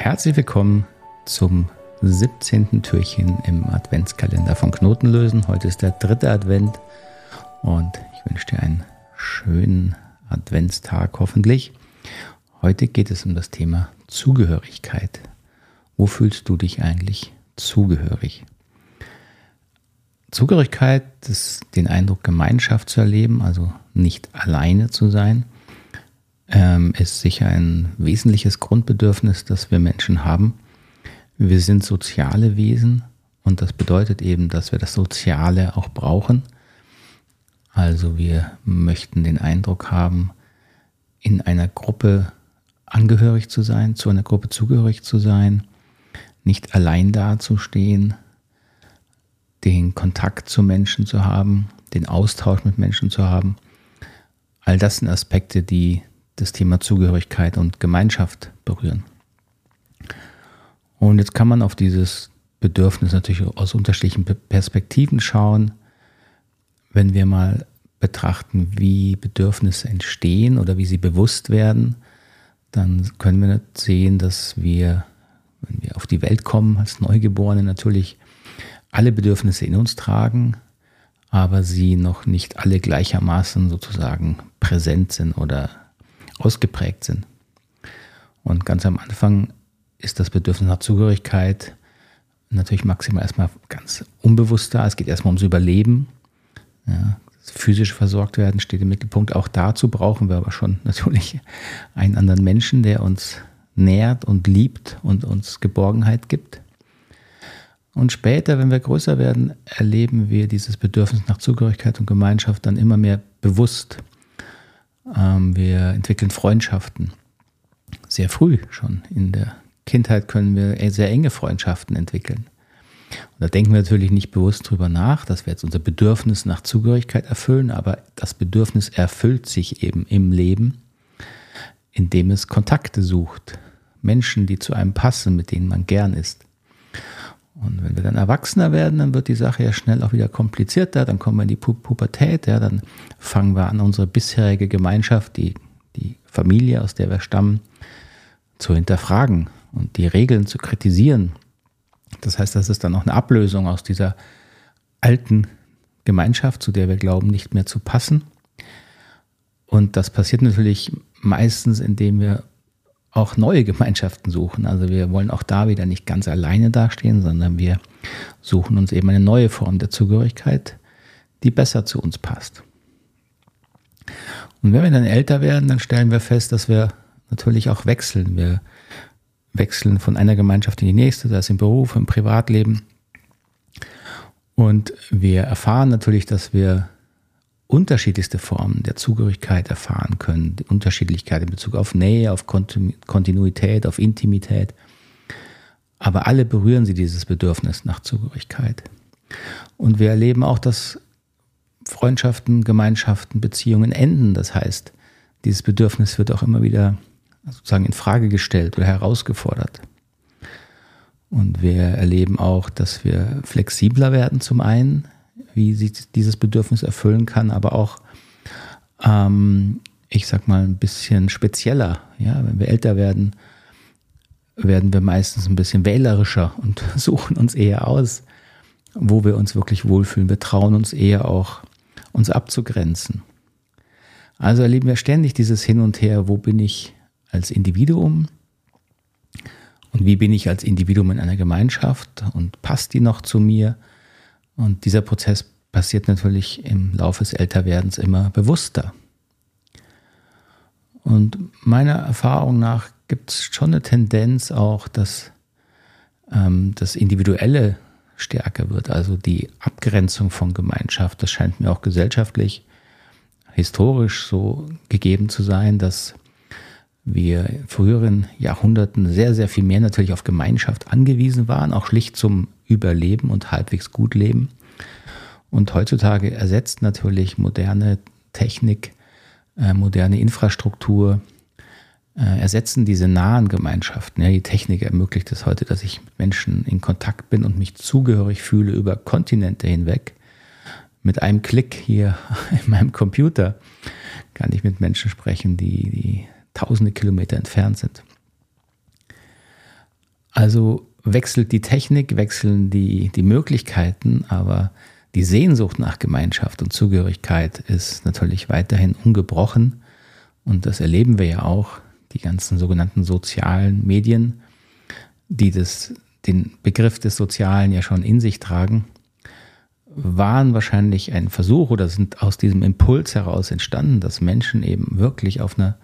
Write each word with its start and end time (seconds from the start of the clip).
Herzlich 0.00 0.34
willkommen 0.34 0.86
zum 1.26 1.68
17. 2.00 2.80
Türchen 2.80 3.38
im 3.46 3.68
Adventskalender 3.68 4.56
von 4.56 4.70
Knotenlösen. 4.70 5.46
Heute 5.46 5.68
ist 5.68 5.82
der 5.82 5.90
dritte 5.90 6.30
Advent 6.30 6.80
und 7.60 7.92
ich 8.14 8.30
wünsche 8.30 8.46
dir 8.46 8.60
einen 8.60 8.82
schönen 9.14 9.94
Adventstag 10.30 11.20
hoffentlich. 11.20 11.72
Heute 12.62 12.88
geht 12.88 13.10
es 13.10 13.26
um 13.26 13.34
das 13.34 13.50
Thema 13.50 13.90
Zugehörigkeit. 14.06 15.20
Wo 15.98 16.06
fühlst 16.06 16.48
du 16.48 16.56
dich 16.56 16.80
eigentlich 16.80 17.34
zugehörig? 17.56 18.46
Zugehörigkeit 20.30 21.04
ist 21.28 21.60
den 21.76 21.88
Eindruck, 21.88 22.24
Gemeinschaft 22.24 22.88
zu 22.88 23.02
erleben, 23.02 23.42
also 23.42 23.70
nicht 23.92 24.30
alleine 24.32 24.88
zu 24.88 25.10
sein 25.10 25.44
ähm, 26.50 26.92
ist 26.98 27.20
sicher 27.20 27.46
ein 27.46 27.92
wesentliches 27.98 28.60
Grundbedürfnis, 28.60 29.44
das 29.44 29.70
wir 29.70 29.78
Menschen 29.78 30.24
haben. 30.24 30.54
Wir 31.38 31.60
sind 31.60 31.84
soziale 31.84 32.56
Wesen 32.56 33.02
und 33.42 33.62
das 33.62 33.72
bedeutet 33.72 34.20
eben, 34.20 34.48
dass 34.48 34.72
wir 34.72 34.78
das 34.78 34.94
Soziale 34.94 35.76
auch 35.76 35.88
brauchen. 35.88 36.42
Also 37.72 38.18
wir 38.18 38.52
möchten 38.64 39.24
den 39.24 39.38
Eindruck 39.38 39.90
haben, 39.90 40.32
in 41.20 41.40
einer 41.40 41.68
Gruppe 41.68 42.32
angehörig 42.84 43.48
zu 43.48 43.62
sein, 43.62 43.94
zu 43.94 44.10
einer 44.10 44.22
Gruppe 44.22 44.48
zugehörig 44.48 45.02
zu 45.02 45.18
sein, 45.18 45.62
nicht 46.42 46.74
allein 46.74 47.12
dazustehen, 47.12 48.14
den 49.64 49.94
Kontakt 49.94 50.48
zu 50.48 50.62
Menschen 50.62 51.06
zu 51.06 51.24
haben, 51.24 51.68
den 51.94 52.08
Austausch 52.08 52.64
mit 52.64 52.78
Menschen 52.78 53.10
zu 53.10 53.24
haben. 53.24 53.56
All 54.62 54.78
das 54.78 54.96
sind 54.96 55.08
Aspekte, 55.08 55.62
die 55.62 56.02
das 56.36 56.52
Thema 56.52 56.80
Zugehörigkeit 56.80 57.58
und 57.58 57.80
Gemeinschaft 57.80 58.50
berühren. 58.64 59.04
Und 60.98 61.18
jetzt 61.18 61.34
kann 61.34 61.48
man 61.48 61.62
auf 61.62 61.74
dieses 61.74 62.30
Bedürfnis 62.60 63.12
natürlich 63.12 63.42
aus 63.56 63.74
unterschiedlichen 63.74 64.24
Perspektiven 64.24 65.20
schauen. 65.20 65.72
Wenn 66.92 67.14
wir 67.14 67.26
mal 67.26 67.66
betrachten, 68.00 68.72
wie 68.76 69.16
Bedürfnisse 69.16 69.88
entstehen 69.88 70.58
oder 70.58 70.76
wie 70.76 70.86
sie 70.86 70.98
bewusst 70.98 71.50
werden, 71.50 71.96
dann 72.70 73.10
können 73.18 73.40
wir 73.40 73.60
sehen, 73.76 74.18
dass 74.18 74.60
wir, 74.60 75.04
wenn 75.62 75.82
wir 75.82 75.96
auf 75.96 76.06
die 76.06 76.22
Welt 76.22 76.44
kommen 76.44 76.78
als 76.78 77.00
Neugeborene, 77.00 77.62
natürlich 77.62 78.18
alle 78.90 79.12
Bedürfnisse 79.12 79.66
in 79.66 79.76
uns 79.76 79.96
tragen, 79.96 80.56
aber 81.30 81.62
sie 81.62 81.96
noch 81.96 82.26
nicht 82.26 82.58
alle 82.58 82.80
gleichermaßen 82.80 83.70
sozusagen 83.70 84.38
präsent 84.58 85.12
sind 85.12 85.32
oder 85.34 85.70
ausgeprägt 86.40 87.04
sind. 87.04 87.26
Und 88.42 88.64
ganz 88.64 88.86
am 88.86 88.98
Anfang 88.98 89.52
ist 89.98 90.18
das 90.18 90.30
Bedürfnis 90.30 90.68
nach 90.68 90.78
Zugehörigkeit 90.78 91.74
natürlich 92.50 92.84
maximal 92.84 93.22
erstmal 93.22 93.48
ganz 93.68 94.04
unbewusst 94.22 94.74
da. 94.74 94.86
Es 94.86 94.96
geht 94.96 95.08
erstmal 95.08 95.30
ums 95.30 95.42
Überleben. 95.42 96.08
Ja, 96.86 97.18
physisch 97.42 97.94
versorgt 97.94 98.38
werden 98.38 98.60
steht 98.60 98.82
im 98.82 98.88
Mittelpunkt. 98.88 99.34
Auch 99.34 99.48
dazu 99.48 99.88
brauchen 99.88 100.28
wir 100.28 100.36
aber 100.36 100.52
schon 100.52 100.78
natürlich 100.84 101.40
einen 101.94 102.16
anderen 102.16 102.44
Menschen, 102.44 102.82
der 102.82 103.02
uns 103.02 103.36
nährt 103.76 104.24
und 104.24 104.46
liebt 104.46 104.98
und 105.02 105.24
uns 105.24 105.60
Geborgenheit 105.60 106.28
gibt. 106.28 106.60
Und 107.94 108.12
später, 108.12 108.58
wenn 108.58 108.70
wir 108.70 108.78
größer 108.78 109.18
werden, 109.18 109.54
erleben 109.64 110.30
wir 110.30 110.46
dieses 110.46 110.76
Bedürfnis 110.76 111.22
nach 111.28 111.38
Zugehörigkeit 111.38 111.98
und 111.98 112.06
Gemeinschaft 112.06 112.66
dann 112.66 112.76
immer 112.76 112.96
mehr 112.96 113.20
bewusst. 113.40 113.98
Ähm, 115.16 115.56
wir 115.56 115.90
entwickeln 115.90 116.30
Freundschaften. 116.30 117.12
Sehr 118.08 118.28
früh 118.28 118.58
schon. 118.70 119.02
In 119.10 119.32
der 119.32 119.56
Kindheit 119.86 120.28
können 120.28 120.54
wir 120.54 120.90
sehr 120.90 121.08
enge 121.08 121.30
Freundschaften 121.30 121.96
entwickeln. 121.96 122.46
Und 123.10 123.40
da 123.40 123.48
denken 123.48 123.72
wir 123.72 123.80
natürlich 123.80 124.10
nicht 124.10 124.30
bewusst 124.30 124.70
drüber 124.70 124.88
nach, 124.88 125.24
dass 125.24 125.46
wir 125.46 125.52
jetzt 125.52 125.64
unser 125.64 125.80
Bedürfnis 125.80 126.46
nach 126.46 126.60
Zugehörigkeit 126.60 127.26
erfüllen, 127.26 127.70
aber 127.70 127.98
das 128.14 128.34
Bedürfnis 128.34 128.88
erfüllt 128.88 129.46
sich 129.46 129.82
eben 129.82 130.06
im 130.06 130.30
Leben, 130.30 130.78
indem 131.92 132.30
es 132.30 132.46
Kontakte 132.46 133.02
sucht. 133.02 133.58
Menschen, 134.02 134.46
die 134.46 134.58
zu 134.58 134.72
einem 134.74 134.94
passen, 134.94 135.34
mit 135.34 135.50
denen 135.50 135.66
man 135.66 135.86
gern 135.86 136.14
ist. 136.14 136.44
Und 137.62 137.84
wenn 137.84 137.94
wir 137.94 138.02
dann 138.02 138.16
erwachsener 138.16 138.72
werden, 138.72 138.98
dann 138.98 139.14
wird 139.14 139.28
die 139.28 139.34
Sache 139.34 139.62
ja 139.62 139.72
schnell 139.72 140.02
auch 140.02 140.12
wieder 140.12 140.28
komplizierter. 140.28 141.04
Dann 141.04 141.18
kommen 141.18 141.36
wir 141.36 141.42
in 141.42 141.48
die 141.48 141.56
Pu 141.56 141.74
Pubertät, 141.74 142.46
ja, 142.46 142.58
dann 142.58 142.82
fangen 143.18 143.54
wir 143.54 143.68
an, 143.68 143.80
unsere 143.80 144.06
bisherige 144.06 144.66
Gemeinschaft, 144.66 145.36
die, 145.36 145.54
die 145.96 146.16
Familie, 146.24 146.82
aus 146.82 146.94
der 146.94 147.10
wir 147.10 147.20
stammen, 147.20 147.60
zu 148.58 148.74
hinterfragen 148.74 149.50
und 149.72 149.96
die 149.96 150.06
Regeln 150.06 150.46
zu 150.46 150.58
kritisieren. 150.58 151.32
Das 152.22 152.38
heißt, 152.38 152.56
das 152.56 152.68
ist 152.68 152.82
dann 152.82 152.94
auch 152.94 153.02
eine 153.02 153.14
Ablösung 153.14 153.66
aus 153.66 153.82
dieser 153.82 154.16
alten 155.00 155.46
Gemeinschaft, 156.04 156.62
zu 156.62 156.72
der 156.72 156.88
wir 156.88 156.96
glauben, 156.96 157.28
nicht 157.28 157.54
mehr 157.54 157.66
zu 157.66 157.78
passen. 157.78 158.24
Und 159.66 159.96
das 159.96 160.10
passiert 160.10 160.42
natürlich 160.42 160.92
meistens, 161.20 161.78
indem 161.78 162.20
wir 162.20 162.42
auch 163.12 163.36
neue 163.36 163.64
Gemeinschaften 163.64 164.30
suchen. 164.30 164.66
Also 164.66 164.88
wir 164.88 165.10
wollen 165.10 165.30
auch 165.30 165.42
da 165.42 165.68
wieder 165.68 165.86
nicht 165.86 166.06
ganz 166.06 166.28
alleine 166.28 166.70
dastehen, 166.70 167.22
sondern 167.22 167.58
wir 167.58 167.78
suchen 168.40 168.78
uns 168.78 168.92
eben 168.92 169.08
eine 169.10 169.20
neue 169.20 169.48
Form 169.48 169.78
der 169.78 169.90
Zugehörigkeit, 169.90 170.76
die 171.42 171.50
besser 171.50 171.84
zu 171.84 172.00
uns 172.00 172.18
passt. 172.18 172.62
Und 174.62 174.72
wenn 174.72 174.82
wir 174.82 174.90
dann 174.90 175.04
älter 175.04 175.40
werden, 175.40 175.68
dann 175.68 175.78
stellen 175.78 176.10
wir 176.10 176.20
fest, 176.20 176.52
dass 176.52 176.68
wir 176.68 176.88
natürlich 177.30 177.68
auch 177.70 177.86
wechseln. 177.86 178.36
Wir 178.36 178.60
wechseln 179.52 179.98
von 179.98 180.16
einer 180.16 180.36
Gemeinschaft 180.36 180.82
in 180.82 180.88
die 180.88 180.94
nächste, 180.94 181.28
das 181.28 181.50
im 181.50 181.56
Beruf, 181.56 181.96
im 181.96 182.06
Privatleben. 182.06 182.82
Und 184.54 184.92
wir 185.10 185.42
erfahren 185.42 185.88
natürlich, 185.88 186.26
dass 186.26 186.52
wir 186.52 186.88
unterschiedlichste 187.70 188.38
Formen 188.38 188.82
der 188.82 188.96
Zugehörigkeit 188.96 189.68
erfahren 189.68 190.18
können. 190.18 190.56
Die 190.56 190.64
Unterschiedlichkeit 190.64 191.42
in 191.42 191.50
Bezug 191.50 191.74
auf 191.74 191.94
Nähe, 191.94 192.32
auf 192.32 192.46
Kontinuität, 192.46 193.86
auf 193.86 193.98
Intimität. 193.98 194.74
Aber 195.98 196.26
alle 196.26 196.44
berühren 196.44 196.84
sie 196.84 196.94
dieses 196.94 197.26
Bedürfnis 197.26 197.84
nach 197.84 198.00
Zugehörigkeit. 198.00 198.82
Und 199.76 199.98
wir 199.98 200.10
erleben 200.10 200.42
auch, 200.42 200.58
dass 200.58 201.00
Freundschaften, 201.84 202.64
Gemeinschaften, 202.64 203.40
Beziehungen 203.40 203.92
enden. 203.92 204.34
Das 204.34 204.54
heißt, 204.54 204.92
dieses 205.44 205.62
Bedürfnis 205.62 206.18
wird 206.18 206.32
auch 206.32 206.42
immer 206.42 206.62
wieder 206.62 206.98
sozusagen 207.46 207.86
in 207.86 207.92
Frage 207.92 208.28
gestellt 208.28 208.76
oder 208.76 208.86
herausgefordert. 208.86 209.80
Und 211.30 211.62
wir 211.62 211.82
erleben 211.82 212.38
auch, 212.38 212.68
dass 212.68 213.04
wir 213.04 213.40
flexibler 213.44 214.10
werden 214.10 214.40
zum 214.40 214.60
einen, 214.60 215.04
wie 215.54 215.74
sie 215.74 215.92
dieses 216.14 216.36
Bedürfnis 216.36 216.82
erfüllen 216.82 217.26
kann, 217.26 217.50
aber 217.50 217.72
auch, 217.72 217.98
ähm, 219.02 219.80
ich 220.08 220.26
sag 220.26 220.48
mal, 220.48 220.64
ein 220.64 220.76
bisschen 220.76 221.28
spezieller. 221.28 222.00
Ja, 222.18 222.42
wenn 222.44 222.58
wir 222.58 222.68
älter 222.68 222.96
werden, 222.96 223.32
werden 224.56 224.92
wir 224.92 225.00
meistens 225.00 225.48
ein 225.48 225.56
bisschen 225.56 225.84
wählerischer 225.84 226.52
und 226.58 226.82
suchen 226.96 227.36
uns 227.36 227.54
eher 227.54 227.88
aus, 227.88 228.22
wo 228.94 229.24
wir 229.24 229.36
uns 229.36 229.54
wirklich 229.54 229.86
wohlfühlen. 229.88 230.28
Wir 230.28 230.40
trauen 230.40 230.74
uns 230.74 230.92
eher 230.92 231.26
auch, 231.26 231.60
uns 232.12 232.30
abzugrenzen. 232.30 233.22
Also 234.38 234.62
erleben 234.62 234.88
wir 234.88 234.96
ständig 234.96 235.34
dieses 235.34 235.62
Hin 235.62 235.80
und 235.80 236.00
Her, 236.00 236.26
wo 236.26 236.36
bin 236.38 236.58
ich 236.58 236.94
als 237.30 237.50
Individuum 237.50 238.26
und 239.92 240.04
wie 240.04 240.16
bin 240.16 240.32
ich 240.32 240.48
als 240.48 240.64
Individuum 240.64 241.10
in 241.10 241.20
einer 241.20 241.36
Gemeinschaft 241.36 242.24
und 242.32 242.60
passt 242.62 242.94
die 242.94 243.00
noch 243.00 243.20
zu 243.20 243.38
mir 243.38 243.76
und 244.60 244.84
dieser 244.84 245.00
Prozess 245.00 245.44
passiert 245.72 246.08
natürlich 246.08 246.64
im 246.64 246.94
Laufe 246.94 247.20
des 247.20 247.32
Älterwerdens 247.32 247.98
immer 247.98 248.30
bewusster. 248.30 248.92
Und 251.02 251.38
meiner 251.66 251.94
Erfahrung 251.94 252.58
nach 252.58 252.90
gibt 253.08 253.30
es 253.30 253.44
schon 253.44 253.70
eine 253.70 253.82
Tendenz 253.82 254.52
auch, 254.52 254.86
dass 254.86 255.32
ähm, 256.30 256.74
das 256.74 256.94
Individuelle 256.94 257.78
stärker 258.16 258.68
wird, 258.68 258.90
also 258.90 259.16
die 259.16 259.48
Abgrenzung 259.60 260.30
von 260.30 260.52
Gemeinschaft. 260.52 261.22
Das 261.22 261.30
scheint 261.30 261.58
mir 261.58 261.70
auch 261.70 261.80
gesellschaftlich, 261.80 262.66
historisch 263.52 264.26
so 264.26 264.68
gegeben 264.90 265.30
zu 265.30 265.42
sein, 265.42 265.78
dass 265.78 266.14
wir 267.04 267.48
in 267.48 267.66
früheren 267.66 268.26
Jahrhunderten 268.38 269.10
sehr, 269.10 269.34
sehr 269.34 269.48
viel 269.48 269.64
mehr 269.64 269.80
natürlich 269.80 270.12
auf 270.12 270.22
Gemeinschaft 270.22 270.92
angewiesen 270.92 271.48
waren, 271.48 271.72
auch 271.72 271.86
schlicht 271.86 272.16
zum 272.16 272.48
Überleben 272.70 273.30
und 273.30 273.52
halbwegs 273.52 273.90
gut 273.90 274.14
leben. 274.14 274.48
Und 275.50 275.74
heutzutage 275.74 276.30
ersetzt 276.30 276.80
natürlich 276.80 277.36
moderne 277.36 277.98
Technik, 278.32 278.92
äh, 279.56 279.74
moderne 279.74 280.20
Infrastruktur, 280.20 281.20
äh, 282.16 282.40
ersetzen 282.40 282.84
diese 282.84 283.08
nahen 283.08 283.48
Gemeinschaften. 283.48 284.22
Ja, 284.22 284.28
die 284.28 284.42
Technik 284.42 284.82
ermöglicht 284.82 285.32
es 285.32 285.46
heute, 285.46 285.64
dass 285.64 285.82
ich 285.82 286.00
mit 286.04 286.18
Menschen 286.18 286.64
in 286.64 286.80
Kontakt 286.80 287.30
bin 287.30 287.44
und 287.44 287.58
mich 287.58 287.74
zugehörig 287.74 288.42
fühle 288.42 288.72
über 288.72 288.96
Kontinente 288.96 289.66
hinweg. 289.66 290.14
Mit 291.02 291.22
einem 291.22 291.42
Klick 291.42 291.74
hier 291.74 292.16
in 292.64 292.70
meinem 292.70 292.92
Computer 292.92 293.58
kann 294.34 294.52
ich 294.52 294.62
mit 294.62 294.80
Menschen 294.80 295.10
sprechen, 295.10 295.56
die, 295.56 295.90
die 295.90 296.28
tausende 296.54 296.92
Kilometer 296.92 297.36
entfernt 297.36 297.78
sind. 297.78 298.04
Also 300.32 300.86
wechselt 301.04 301.52
die 301.52 301.60
Technik, 301.60 302.16
wechseln 302.16 302.70
die, 302.70 303.10
die 303.10 303.22
Möglichkeiten, 303.22 304.24
aber 304.28 304.70
die 305.14 305.24
Sehnsucht 305.24 305.78
nach 305.78 305.98
Gemeinschaft 305.98 306.62
und 306.62 306.72
Zugehörigkeit 306.72 307.58
ist 307.60 308.04
natürlich 308.04 308.48
weiterhin 308.48 308.94
ungebrochen. 309.04 309.82
Und 310.44 310.66
das 310.66 310.80
erleben 310.80 311.18
wir 311.18 311.26
ja 311.26 311.42
auch, 311.42 311.80
die 312.12 312.20
ganzen 312.20 312.58
sogenannten 312.58 313.04
sozialen 313.04 313.86
Medien, 313.86 314.40
die 315.28 315.50
das, 315.50 315.94
den 316.26 316.52
Begriff 316.62 316.98
des 316.98 317.16
Sozialen 317.16 317.72
ja 317.72 317.82
schon 317.82 318.02
in 318.02 318.20
sich 318.20 318.40
tragen, 318.40 318.84
waren 319.86 320.54
wahrscheinlich 320.54 321.12
ein 321.12 321.28
Versuch 321.28 321.70
oder 321.70 321.88
sind 321.88 322.22
aus 322.22 322.36
diesem 322.36 322.62
Impuls 322.62 323.14
heraus 323.14 323.50
entstanden, 323.50 324.00
dass 324.00 324.20
Menschen 324.20 324.62
eben 324.62 324.98
wirklich 324.98 325.40
auf 325.40 325.58
einer 325.58 325.76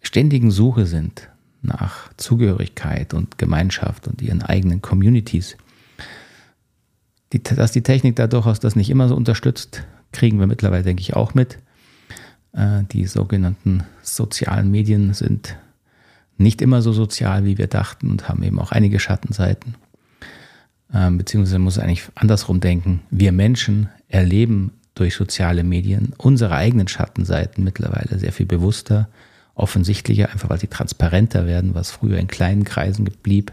ständigen 0.00 0.50
Suche 0.50 0.86
sind 0.86 1.28
nach 1.62 2.12
Zugehörigkeit 2.16 3.14
und 3.14 3.38
Gemeinschaft 3.38 4.08
und 4.08 4.20
ihren 4.20 4.42
eigenen 4.42 4.82
Communities. 4.82 5.56
Die, 7.32 7.42
dass 7.42 7.72
die 7.72 7.82
Technik 7.82 8.16
da 8.16 8.26
durchaus 8.26 8.60
das 8.60 8.76
nicht 8.76 8.90
immer 8.90 9.08
so 9.08 9.16
unterstützt, 9.16 9.84
kriegen 10.12 10.38
wir 10.38 10.46
mittlerweile, 10.46 10.82
denke 10.82 11.00
ich, 11.00 11.14
auch 11.14 11.34
mit. 11.34 11.58
Äh, 12.52 12.82
die 12.92 13.06
sogenannten 13.06 13.84
sozialen 14.02 14.70
Medien 14.70 15.14
sind 15.14 15.56
nicht 16.36 16.60
immer 16.60 16.82
so 16.82 16.92
sozial, 16.92 17.44
wie 17.44 17.58
wir 17.58 17.68
dachten 17.68 18.10
und 18.10 18.28
haben 18.28 18.42
eben 18.42 18.58
auch 18.58 18.72
einige 18.72 19.00
Schattenseiten. 19.00 19.76
Ähm, 20.92 21.16
beziehungsweise 21.16 21.58
muss 21.58 21.78
eigentlich 21.78 22.08
andersrum 22.14 22.60
denken. 22.60 23.00
Wir 23.10 23.32
Menschen 23.32 23.88
erleben 24.08 24.72
durch 24.94 25.14
soziale 25.14 25.64
Medien 25.64 26.12
unsere 26.18 26.54
eigenen 26.54 26.88
Schattenseiten 26.88 27.64
mittlerweile 27.64 28.18
sehr 28.18 28.32
viel 28.32 28.46
bewusster, 28.46 29.08
offensichtlicher, 29.54 30.30
einfach 30.30 30.48
weil 30.50 30.60
sie 30.60 30.66
transparenter 30.66 31.46
werden, 31.46 31.74
was 31.74 31.90
früher 31.90 32.18
in 32.18 32.28
kleinen 32.28 32.64
Kreisen 32.64 33.04
blieb, 33.04 33.52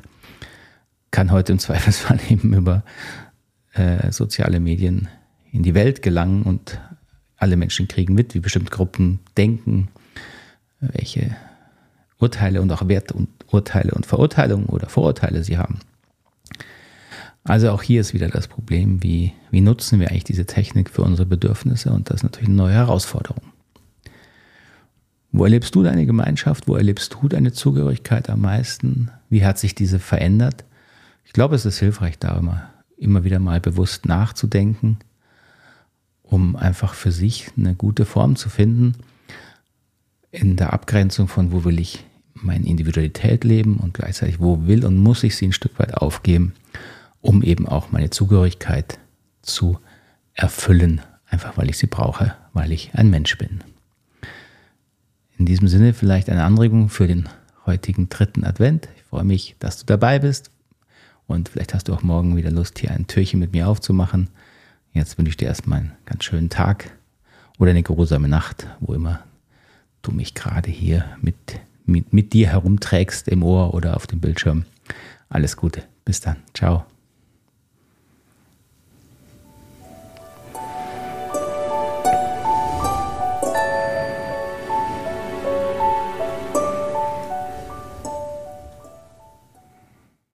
kann 1.12 1.32
heute 1.32 1.52
im 1.52 1.60
Zweifelsfall 1.60 2.20
eben 2.30 2.54
über 2.54 2.84
äh, 3.74 4.12
soziale 4.12 4.60
Medien 4.60 5.08
in 5.52 5.64
die 5.64 5.74
Welt 5.74 6.02
gelangen 6.02 6.44
und 6.44 6.80
alle 7.38 7.58
Menschen 7.58 7.88
kriegen 7.88 8.14
mit, 8.14 8.34
wie 8.36 8.40
bestimmte 8.40 8.72
Gruppen 8.72 9.20
denken, 9.38 9.88
welche 10.80 11.36
Urteile 12.20 12.62
und 12.62 12.72
auch 12.72 12.88
Werte 12.88 13.14
und 13.14 13.30
Urteile 13.48 13.94
und 13.94 14.06
Verurteilungen 14.06 14.68
oder 14.68 14.90
Vorurteile 14.90 15.44
sie 15.44 15.58
haben. 15.58 15.80
Also 17.44 17.72
auch 17.72 17.82
hier 17.82 18.02
ist 18.02 18.14
wieder 18.14 18.28
das 18.28 18.48
Problem, 18.48 19.02
wie, 19.02 19.34
wie 19.50 19.62
nutzen 19.62 20.00
wir 20.00 20.10
eigentlich 20.10 20.26
diese 20.26 20.46
Technik 20.46 20.90
für 20.90 21.02
unsere 21.02 21.26
Bedürfnisse 21.26 21.92
und 21.92 22.10
das 22.10 22.18
ist 22.18 22.24
natürlich 22.24 22.50
eine 22.50 22.58
neue 22.58 22.74
Herausforderung. 22.74 23.42
Wo 25.32 25.44
erlebst 25.44 25.76
du 25.76 25.84
deine 25.84 26.06
Gemeinschaft? 26.06 26.68
Wo 26.68 26.76
erlebst 26.76 27.14
du 27.14 27.28
deine 27.28 27.52
Zugehörigkeit 27.52 28.30
am 28.30 28.42
meisten? 28.42 29.12
Wie 29.30 29.46
hat 29.46 29.60
sich 29.60 29.76
diese 29.76 30.00
verändert? 30.00 30.66
Ich 31.26 31.34
glaube, 31.34 31.56
es 31.56 31.66
ist 31.66 31.80
hilfreich, 31.80 32.18
da 32.18 32.38
immer, 32.38 32.70
immer 32.98 33.24
wieder 33.24 33.40
mal 33.40 33.60
bewusst 33.60 34.08
nachzudenken, 34.08 34.98
um 36.24 36.56
einfach 36.56 36.96
für 36.96 37.12
sich 37.12 37.52
eine 37.56 37.76
gute 37.76 38.06
Form 38.06 38.36
zu 38.36 38.50
finden 38.50 38.96
in 40.32 40.56
der 40.56 40.74
Abgrenzung 40.74 41.28
von, 41.28 41.52
wo 41.52 41.64
will 41.64 41.80
ich 41.80 42.06
meine 42.34 42.66
Individualität 42.66 43.44
leben 43.44 43.78
und 43.78 43.94
gleichzeitig, 43.94 44.40
wo 44.40 44.66
will 44.66 44.86
und 44.86 44.98
muss 44.98 45.24
ich 45.24 45.36
sie 45.36 45.48
ein 45.48 45.54
Stück 45.54 45.78
weit 45.80 45.96
aufgeben, 45.96 46.54
um 47.22 47.44
eben 47.44 47.68
auch 47.68 47.92
meine 47.92 48.10
Zugehörigkeit 48.10 49.00
zu 49.42 49.80
erfüllen, 50.34 51.02
einfach 51.28 51.58
weil 51.58 51.70
ich 51.70 51.78
sie 51.78 51.88
brauche, 51.88 52.36
weil 52.54 52.72
ich 52.72 52.94
ein 52.94 53.10
Mensch 53.10 53.38
bin. 53.38 53.62
In 55.40 55.46
diesem 55.46 55.68
Sinne 55.68 55.94
vielleicht 55.94 56.30
eine 56.30 56.44
Anregung 56.44 56.90
für 56.90 57.08
den 57.08 57.28
heutigen 57.66 58.10
dritten 58.10 58.44
Advent. 58.44 58.88
Ich 58.98 59.04
freue 59.04 59.24
mich, 59.24 59.56
dass 59.58 59.80
du 59.80 59.86
dabei 59.88 60.20
bist 60.20 60.52
und 61.26 61.50
vielleicht 61.50 61.74
hast 61.74 61.88
du 61.88 61.94
auch 61.94 62.04
morgen 62.04 62.38
wieder 62.38 62.52
Lust, 62.52 62.78
hier 62.78 62.92
ein 62.92 63.08
Türchen 63.08 63.40
mit 63.40 63.54
mir 63.54 63.68
aufzumachen. 63.68 64.30
Jetzt 64.94 65.18
wünsche 65.18 65.32
ich 65.32 65.38
dir 65.38 65.48
erstmal 65.48 65.80
einen 65.80 65.92
ganz 66.06 66.26
schönen 66.26 66.50
Tag 66.50 66.92
oder 67.58 67.72
eine 67.72 67.82
geruhsame 67.82 68.28
Nacht, 68.28 68.68
wo 68.80 68.94
immer 68.94 69.24
du 70.04 70.12
mich 70.12 70.36
gerade 70.36 70.70
hier 70.70 71.06
mit 71.22 71.36
mit, 71.90 72.14
mit 72.14 72.34
dir 72.34 72.50
herumträgst 72.50 73.28
im 73.28 73.44
Ohr 73.44 73.74
oder 73.74 73.98
auf 73.98 74.08
dem 74.08 74.20
Bildschirm. 74.20 74.66
Alles 75.28 75.58
Gute. 75.58 75.84
Bis 76.06 76.22
dann. 76.22 76.38
Ciao. 76.54 76.86